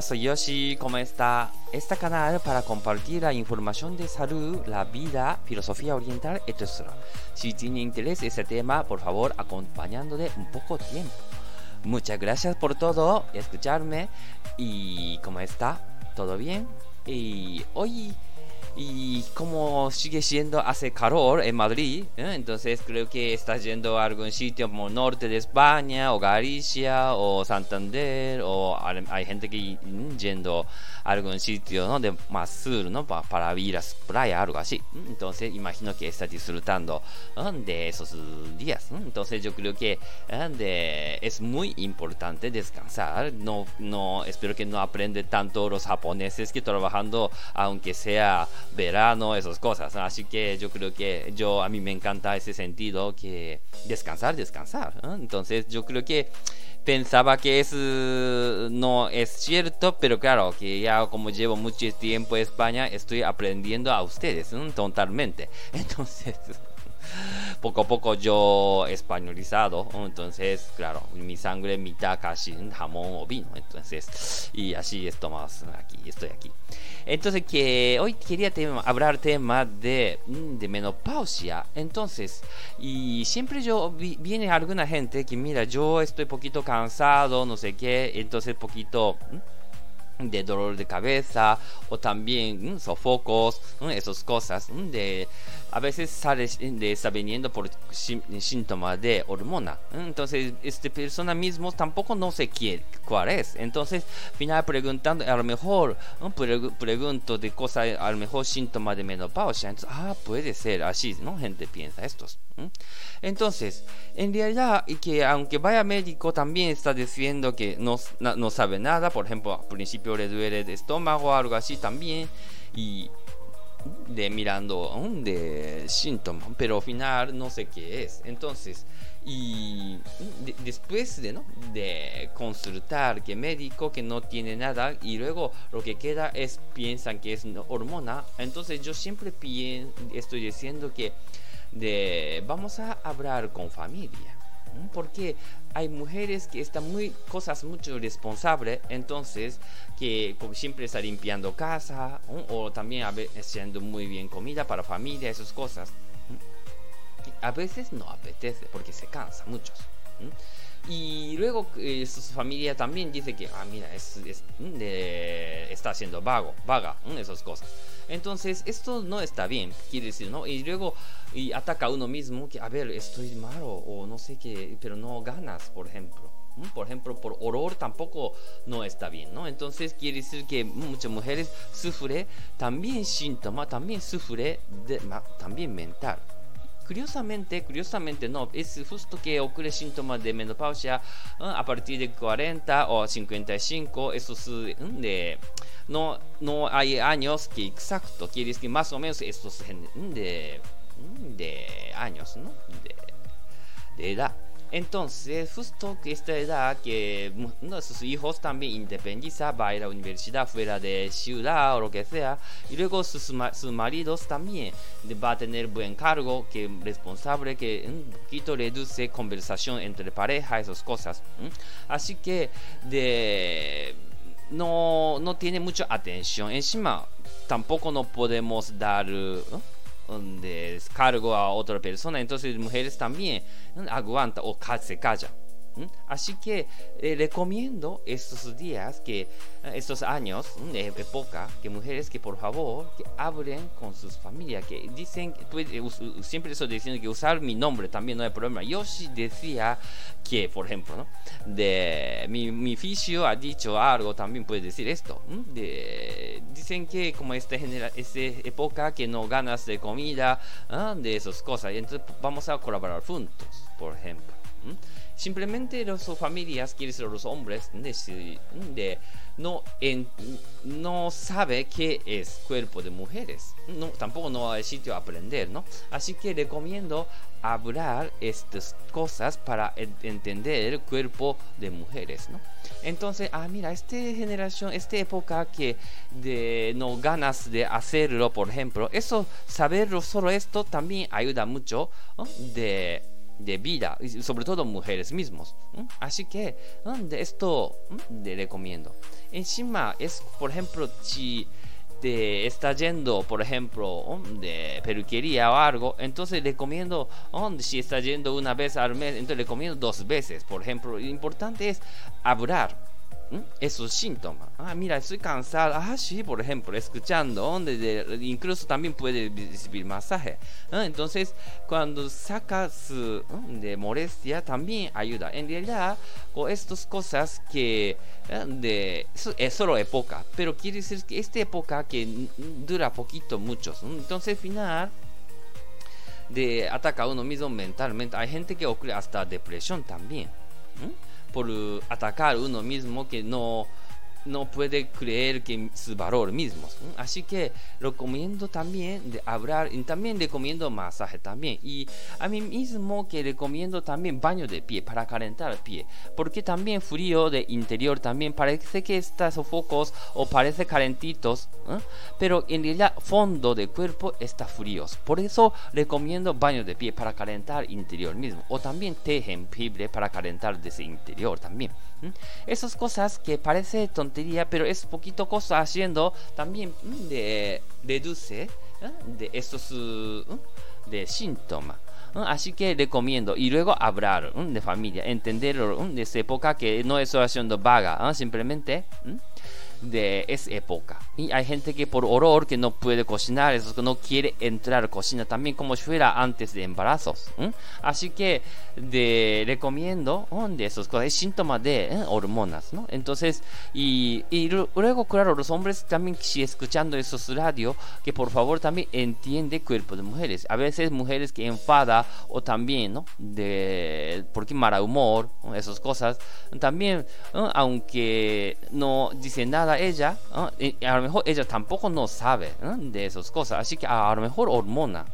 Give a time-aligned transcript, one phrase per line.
[0.00, 1.50] Soy Yoshi, ¿cómo está?
[1.72, 6.86] Este canal para compartir la información de salud, la vida, filosofía oriental, etc.
[7.34, 11.10] Si tiene interés en este tema, por favor, acompañándole un poco tiempo.
[11.84, 14.08] Muchas gracias por todo, escucharme
[14.56, 15.80] y ¿cómo está?
[16.14, 16.68] ¿Todo bien?
[17.04, 18.14] Y hoy
[18.80, 22.32] y como sigue siendo hace calor en Madrid, ¿eh?
[22.34, 27.44] entonces creo que estás yendo a algún sitio como norte de España o Galicia o
[27.44, 28.78] Santander o
[29.10, 29.76] hay gente que
[30.16, 30.64] yendo
[31.02, 31.98] a algún sitio ¿no?
[31.98, 33.04] de más sur ¿no?
[33.04, 34.80] para ir a la playa, algo así.
[35.08, 37.02] Entonces imagino que está disfrutando
[37.64, 38.14] de esos
[38.56, 38.90] días.
[38.92, 39.98] Entonces yo creo que
[40.56, 43.32] de, es muy importante descansar.
[43.32, 48.46] No, no, espero que no aprende tanto los japoneses que trabajando aunque sea
[48.76, 49.94] verano, esas cosas.
[49.96, 54.94] Así que yo creo que yo a mí me encanta ese sentido que descansar, descansar.
[55.20, 56.28] Entonces yo creo que
[56.84, 62.42] pensaba que es no es cierto, pero claro, que ya como llevo mucho tiempo en
[62.42, 65.48] España, estoy aprendiendo a ustedes totalmente.
[65.72, 66.36] Entonces
[67.60, 74.50] poco a poco yo españolizado, entonces, claro, mi sangre mitad casi jamón o vino, entonces,
[74.52, 76.50] y así estamos aquí, estoy aquí.
[77.04, 78.52] Entonces, que hoy quería
[78.84, 82.42] hablar tema de, mm, de menopausia, entonces,
[82.78, 88.12] y siempre yo, viene alguna gente que mira, yo estoy poquito cansado, no sé qué,
[88.14, 89.16] entonces poquito
[90.18, 95.28] de dolor de cabeza o también mm, sofocos, esas cosas de
[95.70, 99.78] a veces sale de, está viniendo por síntomas de hormona.
[99.92, 103.54] Entonces, este persona mismo tampoco no sé quién, cuál es.
[103.56, 104.04] Entonces,
[104.36, 105.96] final preguntando, a lo mejor,
[106.78, 109.70] pregunto de cosas, a lo mejor síntomas de menopausia.
[109.70, 111.38] Entonces, ah, puede ser así, ¿no?
[111.38, 112.38] Gente piensa estos.
[113.22, 113.84] Entonces,
[114.16, 119.10] en realidad, que aunque vaya médico, también está diciendo que no, no sabe nada.
[119.10, 122.28] Por ejemplo, al principio le duele de estómago, algo así también.
[122.74, 123.10] Y
[124.08, 128.20] de mirando de síntomas, pero al final no sé qué es.
[128.24, 128.84] Entonces,
[129.24, 129.98] y
[130.64, 131.38] después de,
[131.72, 137.18] de consultar que médico que no tiene nada y luego lo que queda es piensan
[137.18, 139.32] que es hormona, entonces yo siempre
[140.14, 141.12] estoy diciendo que
[141.72, 144.37] de, vamos a hablar con familia
[144.92, 145.36] porque
[145.74, 149.58] hay mujeres que están muy cosas mucho responsables entonces
[149.98, 153.04] que siempre está limpiando casa o también
[153.38, 155.90] haciendo muy bien comida para familia esas cosas
[157.42, 159.78] a veces no apetece porque se cansa muchos
[160.88, 164.18] y luego eh, su familia también dice que, ah, mira, es,
[165.70, 167.68] está haciendo vago, vaga, esas cosas.
[168.08, 170.46] Entonces, esto no está bien, quiere decir, ¿no?
[170.46, 170.94] Y luego
[171.34, 174.96] y ataca a uno mismo que, a ver, estoy malo o no sé qué, pero
[174.96, 176.30] no ganas, por ejemplo.
[176.74, 178.32] Por ejemplo, por horror tampoco
[178.66, 179.46] no está bien, ¿no?
[179.46, 184.58] Entonces quiere decir que muchas mujeres sufren también síntoma, también sufre
[185.38, 186.18] también mental.
[186.88, 191.02] Curiosamente, curiosamente no, es justo que ocurre síntoma de menopausia
[191.38, 195.36] a partir de 40 o 55, eso es de,
[195.86, 199.62] no, no hay años que exacto, quiere decir que más o menos estos
[199.94, 200.62] de,
[201.36, 202.50] de años, ¿no?
[202.82, 202.96] De,
[203.98, 204.47] de edad.
[204.70, 207.32] Entonces, justo que esta edad que
[207.80, 212.38] sus hijos también independiza, va a la universidad fuera de ciudad o lo que sea,
[212.68, 214.74] y luego sus, sus maridos también
[215.22, 220.82] va a tener buen cargo, que responsable, que un poquito reduce conversación entre pareja, esas
[220.82, 221.22] cosas.
[221.88, 222.50] Así que
[222.84, 223.94] de,
[224.50, 226.50] no, no tiene mucha atención.
[226.50, 227.06] Encima,
[227.46, 229.06] tampoco no podemos dar
[230.40, 233.42] descargo a otra persona, entonces mujeres también
[233.90, 235.28] aguanta o se calla.
[236.06, 236.66] Así que
[236.98, 239.28] eh, recomiendo estos días, que eh,
[239.74, 244.88] estos años, de época, que mujeres que por favor que hablen con sus familias, que
[244.94, 245.68] dicen, pues,
[246.22, 248.62] siempre estoy diciendo que usar mi nombre también no hay problema.
[248.62, 249.78] Yo sí decía
[250.28, 251.06] que, por ejemplo, ¿no?
[251.46, 255.22] de mi, mi fisio ha dicho algo, también puede decir esto.
[255.28, 260.40] De, dicen que como esta, época que no ganas de comida,
[260.96, 263.48] de esas cosas, entonces vamos a colaborar juntos,
[263.78, 264.37] por ejemplo.
[265.16, 268.98] Simplemente las familias, los hombres, de,
[269.36, 269.64] no,
[270.64, 273.54] no sabe qué es cuerpo de mujeres.
[273.98, 275.64] Tampoco no hay sitio aprender, ¿no?
[275.90, 277.08] Así que recomiendo
[277.42, 282.40] hablar estas cosas para entender el cuerpo de mujeres, ¿no?
[282.82, 285.76] Entonces, ah, mira, esta generación, esta época que
[286.10, 291.90] de no ganas de hacerlo, por ejemplo, eso, saberlo solo esto también ayuda mucho
[292.54, 295.54] de de vida, sobre todo mujeres mismos.
[296.00, 296.56] Así que
[297.02, 297.76] de esto
[298.10, 298.94] le recomiendo.
[299.30, 301.46] Encima es, por ejemplo, si
[302.00, 307.08] te está yendo, por ejemplo, de peluquería o algo, entonces recomiendo,
[307.58, 310.92] si está yendo una vez al mes, entonces recomiendo dos veces, por ejemplo.
[310.92, 311.80] Lo importante es
[312.22, 312.87] hablar
[313.60, 314.48] esos síntomas.
[314.58, 315.74] Ah, mira, estoy cansado.
[315.74, 317.60] Ah, sí, por ejemplo, escuchando,
[318.20, 320.38] incluso también puede recibir masaje.
[320.70, 321.34] Entonces,
[321.66, 325.30] cuando sacas de molestia, también ayuda.
[325.32, 325.98] En realidad,
[326.32, 327.96] con estas cosas que
[328.46, 333.82] de, es solo época, pero quiere decir que esta época que dura poquito, muchos.
[333.82, 334.90] Entonces, al final
[336.28, 338.16] de ataca a uno mismo mentalmente.
[338.16, 340.28] Hay gente que ocurre hasta depresión también
[341.32, 341.48] por
[341.88, 343.66] atacar uno mismo que no
[344.24, 346.68] no puede creer que su valor mismo.
[346.96, 351.58] Así que recomiendo también de hablar y también recomiendo masaje también.
[351.62, 351.86] Y
[352.18, 355.86] a mí mismo que recomiendo también baño de pie para calentar el pie.
[356.16, 361.48] Porque también frío de interior también parece que está sofocos o parece calentitos.
[362.18, 364.86] Pero en realidad fondo del cuerpo está frío.
[365.04, 368.44] Por eso recomiendo baño de pie para calentar interior mismo.
[368.48, 371.72] O también té jengibre para calentar desde interior también.
[372.46, 376.74] Esas cosas que parece tontería, pero es poquito cosa haciendo también
[377.08, 378.48] de reduce
[379.06, 379.74] de estos
[380.86, 381.76] de síntomas.
[382.14, 387.22] Así que recomiendo y luego hablar de familia, entender de esa época que no estoy
[387.22, 388.84] haciendo vaga, simplemente
[389.82, 390.98] de esa época.
[391.16, 394.84] Y hay gente que por horror que no puede cocinar, eso que no quiere entrar
[394.84, 397.30] a cocina también como si fuera antes de embarazos.
[397.82, 398.42] Así que
[398.76, 402.04] de, recomiendo de esas cosas, es síntoma de ¿eh?
[402.06, 402.86] hormonas, ¿no?
[402.88, 403.42] Entonces,
[403.74, 404.24] y,
[404.74, 409.96] luego, claro, los hombres también, si escuchando esos radio, que por favor también entiende cuerpo
[409.96, 410.46] de mujeres.
[410.48, 413.04] A veces mujeres que enfada o también, ¿no?
[413.18, 416.18] De, porque mala humor, esas cosas,
[416.58, 423.30] también, aunque no dice nada ella, a lo mejor ella tampoco no sabe de esas
[423.32, 425.04] cosas, así que a lo mejor hormona.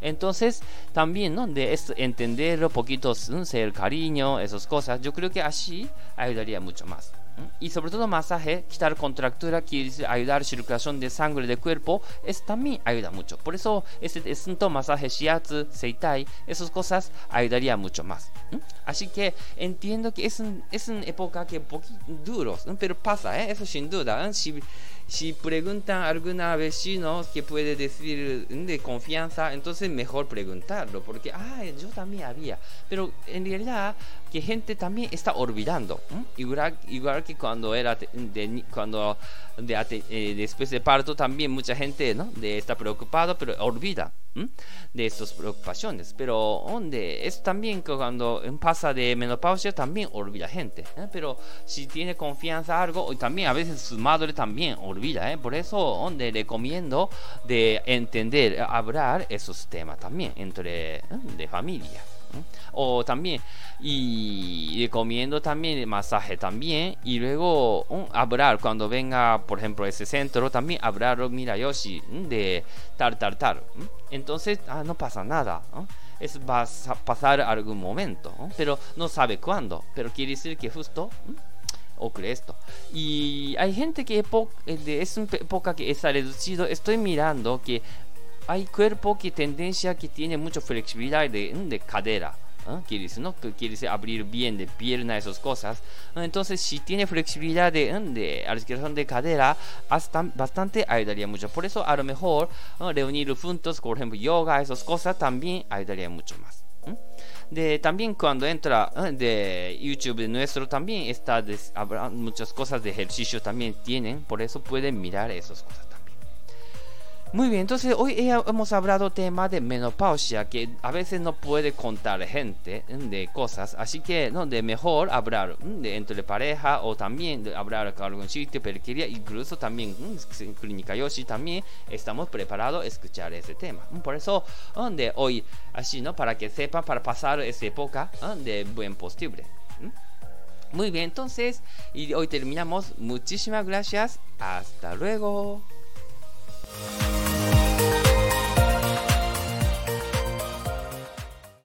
[0.00, 1.46] Entonces, también, ¿no?
[1.46, 7.12] De entender un poquito, ser cariño, esas cosas, yo creo que así ayudaría mucho más.
[7.60, 12.80] Y sobre todo masaje, quitar contractura, quiere ayudar circulación de sangre del cuerpo, es, también
[12.84, 13.36] ayuda mucho.
[13.38, 18.30] Por eso, este, este masaje shiatsu, seitai, esas cosas ayudaría mucho más.
[18.84, 23.50] Así que entiendo que es, es una época que poquito duros, pero pasa, ¿eh?
[23.50, 24.32] eso sin duda.
[24.32, 24.60] Si,
[25.06, 31.88] si preguntan alguna vecino que puede decir de confianza, entonces mejor preguntarlo, porque, ah, yo
[31.88, 32.58] también había.
[32.88, 33.94] Pero en realidad,
[34.32, 36.00] que gente también está olvidando.
[36.36, 39.16] Igual, igual que cuando era de, cuando
[39.56, 42.30] de, eh, después de parto, también mucha gente ¿no?
[42.36, 44.12] de, está preocupada, pero olvida
[44.92, 46.14] de estas preocupaciones.
[46.16, 50.84] Pero donde es también que cuando pasa de menopausia también olvida gente.
[50.96, 51.08] ¿eh?
[51.12, 55.32] Pero si tiene confianza algo, y también a veces su madre también olvida.
[55.32, 55.38] ¿eh?
[55.38, 57.10] Por eso donde recomiendo
[57.44, 61.02] de entender, hablar esos temas también entre
[61.36, 62.02] de familia.
[62.72, 63.40] O también,
[63.80, 66.96] y recomiendo también masaje también.
[67.04, 72.64] Y luego hablar cuando venga, por ejemplo, ese centro, también hablar, mira, Yoshi, de
[72.96, 73.62] tal, tal, tal.
[74.10, 75.62] Entonces, ah, no pasa nada.
[76.18, 79.84] Es va a pasar algún momento, pero no sabe cuándo.
[79.94, 81.10] Pero quiere decir que justo
[81.98, 82.54] ocurre esto.
[82.92, 84.18] Y hay gente que
[84.66, 86.66] eh, es una época que está reducido.
[86.66, 87.82] Estoy mirando que
[88.46, 92.34] hay cuerpo que tendencia que tiene mucha flexibilidad de, de cadera.
[92.68, 92.80] ¿eh?
[92.86, 93.34] Quiere decir, ¿no?
[93.90, 95.82] Abrir bien de pierna, esas cosas.
[96.14, 99.56] Entonces, si tiene flexibilidad de, de articulación de cadera,
[99.88, 101.48] hasta bastante ayudaría mucho.
[101.48, 102.48] Por eso, a lo mejor,
[102.78, 106.64] reunir juntos, por ejemplo, yoga, esas cosas, también ayudaría mucho más.
[107.50, 113.74] De, también cuando entra de YouTube nuestro también está habrá muchas cosas de ejercicio también
[113.84, 115.85] tienen por eso pueden mirar esas cosas
[117.32, 122.22] muy bien, entonces hoy hemos hablado tema de menopausia, que a veces no puede contar
[122.26, 127.54] gente de cosas, así que no de mejor hablar de entre pareja o también de
[127.54, 129.94] hablar con algún sitio, quería incluso también
[130.40, 133.82] en Clínica Yoshi también estamos preparados a escuchar ese tema.
[134.02, 134.44] Por eso,
[134.92, 136.14] de hoy, así, ¿no?
[136.14, 139.44] Para que sepan, para pasar esa época de buen posible.
[140.72, 141.62] Muy bien, entonces,
[141.94, 142.98] y hoy terminamos.
[142.98, 144.18] Muchísimas gracias.
[144.38, 145.62] Hasta luego.